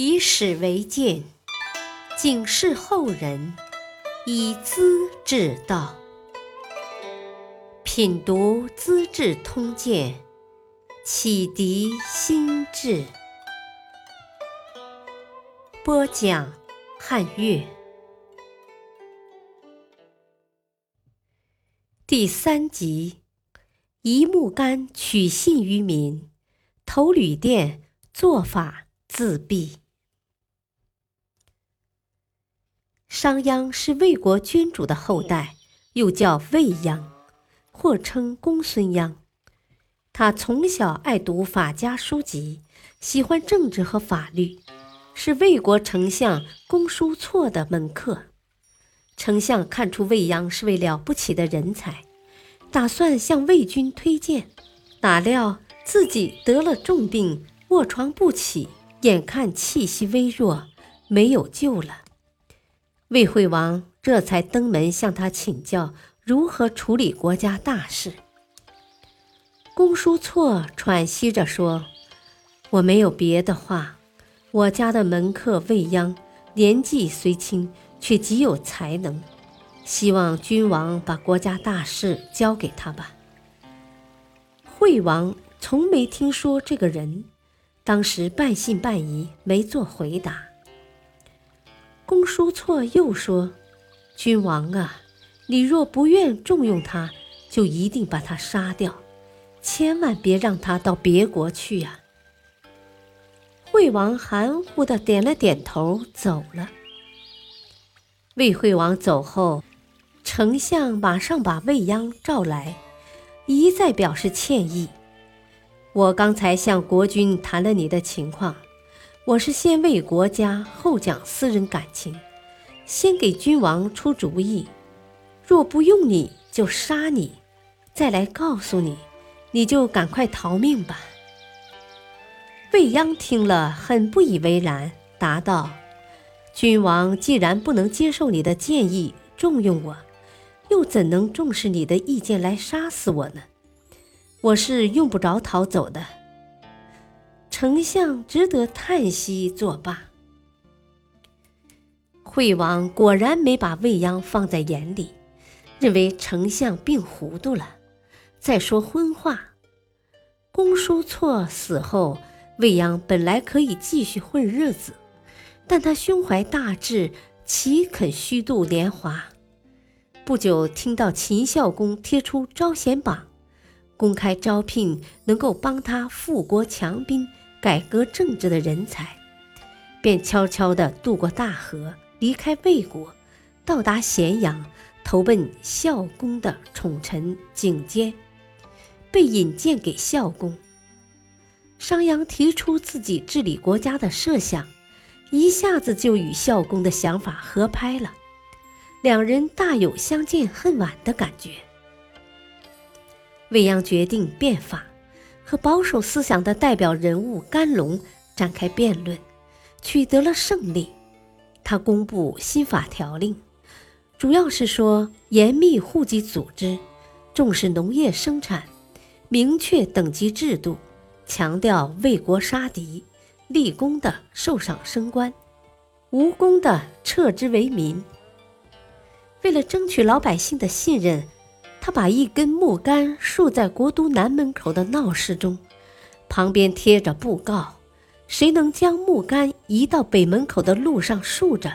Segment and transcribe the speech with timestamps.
[0.00, 1.24] 以史为鉴，
[2.16, 3.56] 警示后人，
[4.26, 5.96] 以资治道。
[7.82, 10.14] 品读《资治通鉴》，
[11.04, 13.04] 启迪心智。
[15.82, 16.52] 播讲
[17.00, 17.66] 汉乐
[22.06, 23.16] 第三集：
[24.02, 26.30] 一木杆取信于民，
[26.86, 27.82] 投旅店
[28.14, 29.78] 做法自毙。
[33.08, 35.56] 商鞅是魏国君主的后代，
[35.94, 37.02] 又叫魏鞅，
[37.70, 39.14] 或称公孙鞅。
[40.12, 42.60] 他从小爱读法家书籍，
[43.00, 44.58] 喜欢政治和法律。
[45.14, 48.26] 是魏国丞相公叔痤的门客，
[49.16, 52.04] 丞相看出魏鞅是位了不起的人才，
[52.70, 54.48] 打算向魏军推荐，
[55.00, 58.68] 哪料自己得了重病，卧床不起，
[59.00, 60.68] 眼看气息微弱，
[61.08, 62.02] 没有救了。
[63.08, 68.12] 魏惠王这才登门向他请教如何处理国家大事。
[69.74, 71.86] 公叔痤喘息着说
[72.70, 73.96] ：“我没有别的话。”
[74.50, 76.16] 我家的门客未央
[76.54, 79.22] 年纪虽轻，却极有才能，
[79.84, 83.12] 希望君王把国家大事交给他吧。
[84.64, 87.24] 惠王从没听说这个人，
[87.84, 90.47] 当时半信半疑，没做回答。
[92.08, 93.50] 公叔痤又说
[94.16, 94.96] ：“君王啊，
[95.46, 97.10] 你若不愿重用他，
[97.50, 98.94] 就一定把他杀掉，
[99.60, 102.00] 千万别让他到别国去呀。”
[103.72, 106.70] 魏王含糊的点了点头，走了。
[108.36, 109.62] 魏惠王走后，
[110.24, 112.74] 丞相马上把魏央召来，
[113.44, 114.88] 一再表示歉意。
[115.92, 118.56] 我刚才向国君谈了你的情况，
[119.28, 122.18] 我是先为国家，后讲私人感情，
[122.86, 124.66] 先给君王出主意，
[125.46, 127.32] 若不用你就杀你，
[127.92, 128.96] 再来告诉你，
[129.50, 131.00] 你就赶快逃命吧。
[132.72, 135.68] 魏鞅听了，很不以为然，答道
[136.54, 139.94] ：“君王既然不能接受你的建议，重用我，
[140.70, 143.42] 又怎能重视你的意见来杀死我呢？
[144.40, 146.02] 我是用不着逃走的。”
[147.60, 150.04] 丞相只得叹息作罢。
[152.22, 155.08] 惠王果然没把未央放在眼里，
[155.80, 157.68] 认为丞相病糊涂了，
[158.38, 159.40] 再说昏话。
[160.52, 162.18] 公叔痤死后。
[162.58, 164.92] 未央本来可以继续混日子，
[165.66, 167.10] 但他胸怀大志，
[167.44, 169.24] 岂肯虚度年华？
[170.24, 173.26] 不久，听到秦孝公贴出招贤榜，
[173.96, 177.28] 公开招聘能够帮他富国强兵、
[177.60, 179.16] 改革政治的人才，
[180.00, 183.12] 便悄悄地渡过大河，离开魏国，
[183.64, 184.64] 到达咸阳，
[185.04, 188.14] 投奔孝公的宠臣景监，
[189.10, 190.56] 被引荐给孝公。
[191.78, 194.66] 商鞅提出自己治理国家的设想，
[195.30, 198.12] 一下子就与孝公的想法合拍了，
[199.02, 201.50] 两人大有相见恨晚的感觉。
[203.50, 204.84] 魏鞅决定变法，
[205.48, 207.98] 和保守思想的代表人物甘龙
[208.36, 209.16] 展开辩论，
[209.80, 210.90] 取得了胜利。
[211.64, 213.34] 他公布新法条令，
[214.18, 216.78] 主要是说严密户籍组织，
[217.32, 218.64] 重视农业生产，
[219.30, 220.76] 明确等级制度。
[221.24, 223.02] 强调为国杀敌，
[223.48, 225.32] 立功的受赏升官，
[226.10, 228.04] 无功的撤职为民。
[229.42, 231.26] 为了争取老百姓的信任，
[231.88, 235.56] 他把一根木杆竖在国都南门口的闹市中，
[236.28, 237.76] 旁边贴着布告：
[238.26, 241.72] 谁能将木杆移到北门口的路上竖着，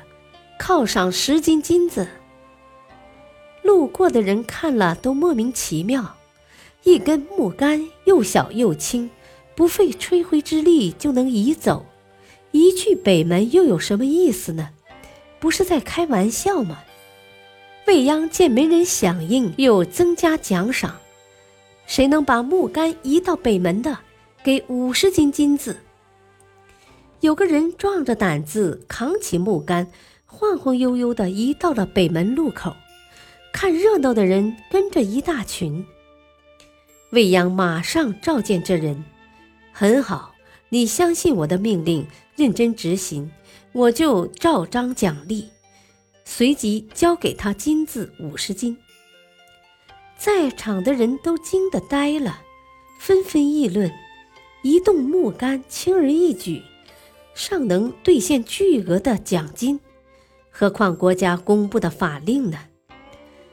[0.60, 2.08] 犒赏十斤金子。
[3.64, 6.16] 路过的人看了都莫名其妙，
[6.84, 9.10] 一根木杆又小又轻。
[9.56, 11.88] 不费吹灰之力就能移走，
[12.52, 14.70] 一去北门又有什么意思呢？
[15.40, 16.84] 不是在开玩笑吗？
[17.86, 20.96] 未央见没人响应，又增加奖赏，
[21.86, 24.00] 谁能把木杆移到北门的，
[24.44, 25.78] 给五十斤金子。
[27.20, 29.92] 有个人壮着胆子扛起木杆，
[30.26, 32.74] 晃晃悠悠地移到了北门路口，
[33.52, 35.86] 看热闹的人跟着一大群。
[37.12, 39.04] 未央马上召见这人。
[39.72, 40.34] 很好，
[40.70, 43.32] 你相信我的命令，认真执行，
[43.72, 45.53] 我就照章奖励。
[46.26, 48.78] 随即交给他金子五十斤。
[50.18, 52.42] 在场的人都惊得呆了，
[53.00, 53.92] 纷纷议论：
[54.62, 56.62] 移动木杆轻而易举，
[57.34, 59.80] 尚能兑现巨额的奖金，
[60.50, 62.58] 何况国家公布的法令呢？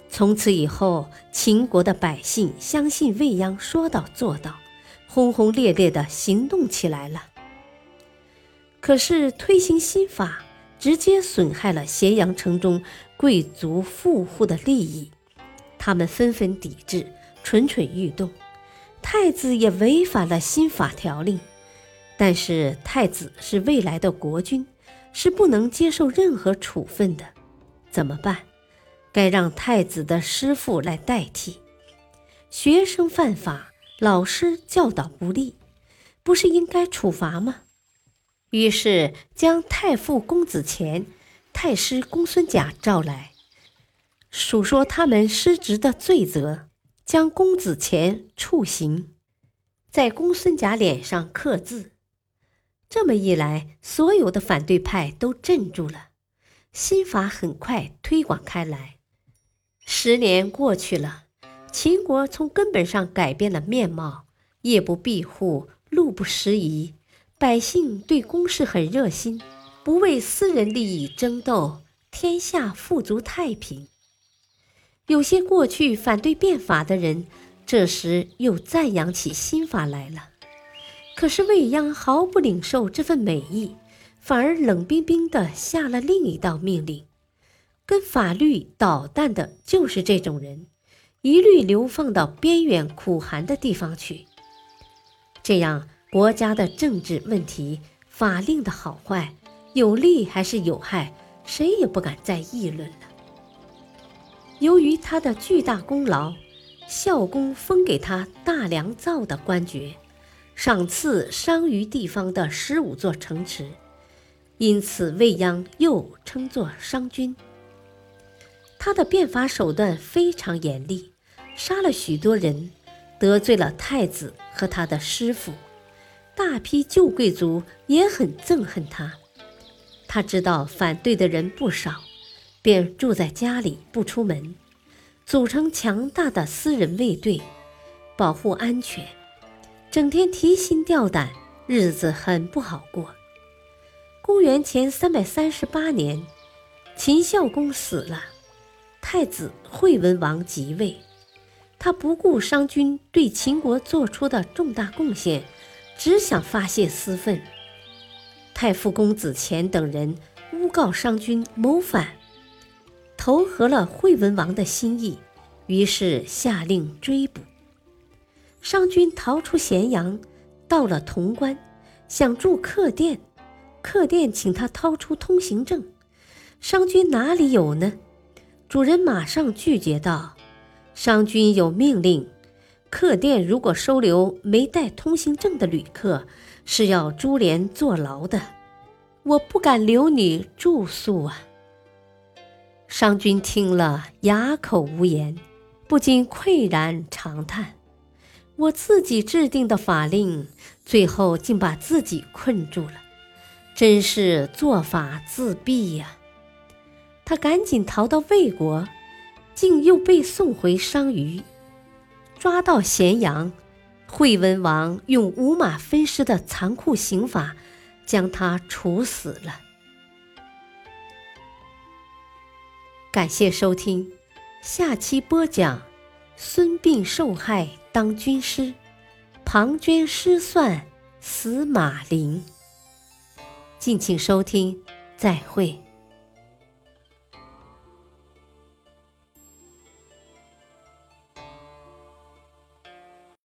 [0.09, 4.57] 从此以后，秦国的百姓相信未央说到做到，
[5.09, 7.25] 轰轰烈烈地行动起来了。
[8.81, 10.43] 可是推行新法，
[10.81, 12.83] 直接损害了咸阳城中
[13.17, 15.11] 贵族富户的利益，
[15.79, 17.07] 他们纷纷抵制，
[17.45, 18.31] 蠢蠢欲动。
[19.03, 21.39] 太子也违反了新法条令，
[22.17, 24.67] 但是太子是未来的国君，
[25.13, 27.25] 是不能接受任何处分的，
[27.91, 28.39] 怎么办？
[29.13, 31.59] 该让太子的师傅来代替。
[32.49, 35.57] 学生犯法，老师教导不力，
[36.23, 37.57] 不是应该处罚吗？
[38.51, 41.07] 于是将太傅公子虔、
[41.53, 43.33] 太师公孙贾召来，
[44.31, 46.69] 数说他们失职的罪责，
[47.05, 49.15] 将公子虔处刑，
[49.91, 51.93] 在公孙贾脸上刻字。
[52.89, 56.09] 这么一来，所有的反对派都镇住了，
[56.73, 58.97] 新法很快推广开来。
[59.87, 61.27] 十年过去了，
[61.71, 64.27] 秦国从根本上改变了面貌，
[64.63, 66.95] 夜不闭户，路不拾遗，
[67.41, 69.41] 百姓对公事很热心，
[69.83, 71.79] 不为私人利益争斗，
[72.11, 73.89] 天下富足太平。
[75.07, 77.27] 有些过去反对变法的人，
[77.65, 80.29] 这时又赞扬起新法来了。
[81.17, 83.75] 可是未央毫不领受这份美意，
[84.21, 87.07] 反而冷冰冰地下了另一道命令。
[87.87, 90.67] 跟法律捣蛋的就是这种人，
[91.23, 94.27] 一律流放到边远苦寒的地方去。
[95.43, 99.33] 这样，国家的政治问题、法令的好坏、
[99.75, 101.15] 有利还是有害，
[101.45, 102.97] 谁也不敢再议论了。
[104.59, 106.35] 由于他的巨大功劳，
[106.89, 109.95] 孝公封给他大良造的官爵，
[110.57, 113.71] 赏赐商于地方的十五座城池，
[114.59, 117.37] 因此未央又称作商君。
[118.81, 121.13] 他的变法手段非常严厉，
[121.55, 122.73] 杀了许多人，
[123.21, 125.53] 得罪了太子和他的师傅，
[126.41, 129.13] 大批旧贵族也很憎恨他。
[130.09, 132.01] 他知道反对的人不少，
[132.63, 134.55] 便住在家里不出门，
[135.27, 137.43] 组成强大的私人卫队，
[138.17, 139.07] 保护安全，
[139.91, 141.29] 整天提心吊胆，
[141.67, 143.15] 日子很不好过。
[144.23, 146.25] 公元前三百三十八年，
[146.97, 148.25] 秦孝公死了。
[149.03, 150.97] 太子惠文王即位，
[151.79, 155.45] 他不顾商君对秦国做出的重大贡献，
[156.01, 157.39] 只想发泄私愤。
[158.55, 160.17] 太傅公子虔等人
[160.51, 162.09] 诬告商君谋反，
[163.19, 165.19] 投合了惠文王的心意，
[165.67, 167.43] 于是下令追捕。
[168.63, 170.19] 商君逃出咸阳，
[170.67, 171.59] 到了潼关，
[172.09, 173.21] 想住客店，
[173.83, 175.85] 客店请他掏出通行证，
[176.63, 177.93] 商君哪里有呢？
[178.71, 180.35] 主人马上拒绝道
[180.95, 182.27] ：“商君有命令，
[182.91, 186.27] 客店如果收留没带通行证的旅客，
[186.65, 188.43] 是要株连坐牢的。
[189.23, 191.43] 我不敢留你住宿啊。”
[192.89, 195.37] 商君听了，哑口无言，
[195.87, 197.75] 不禁喟然长叹
[198.57, 200.49] ：“我自己制定的法令，
[200.85, 202.95] 最后竟把自己困住了，
[203.77, 206.17] 真是做法自毙呀！”
[207.25, 208.89] 他赶紧逃到魏国，
[209.55, 211.41] 竟又被送回商於，
[212.41, 213.53] 抓到咸阳。
[214.09, 217.55] 惠文王用五马分尸的残酷刑法，
[218.05, 219.61] 将他处死了。
[223.13, 224.11] 感谢收听，
[224.63, 225.83] 下期播讲：
[226.35, 228.75] 孙膑受害当军师，
[229.45, 230.85] 庞涓失算
[231.21, 232.43] 死马陵。
[233.79, 234.83] 敬请收听，
[235.17, 235.81] 再会。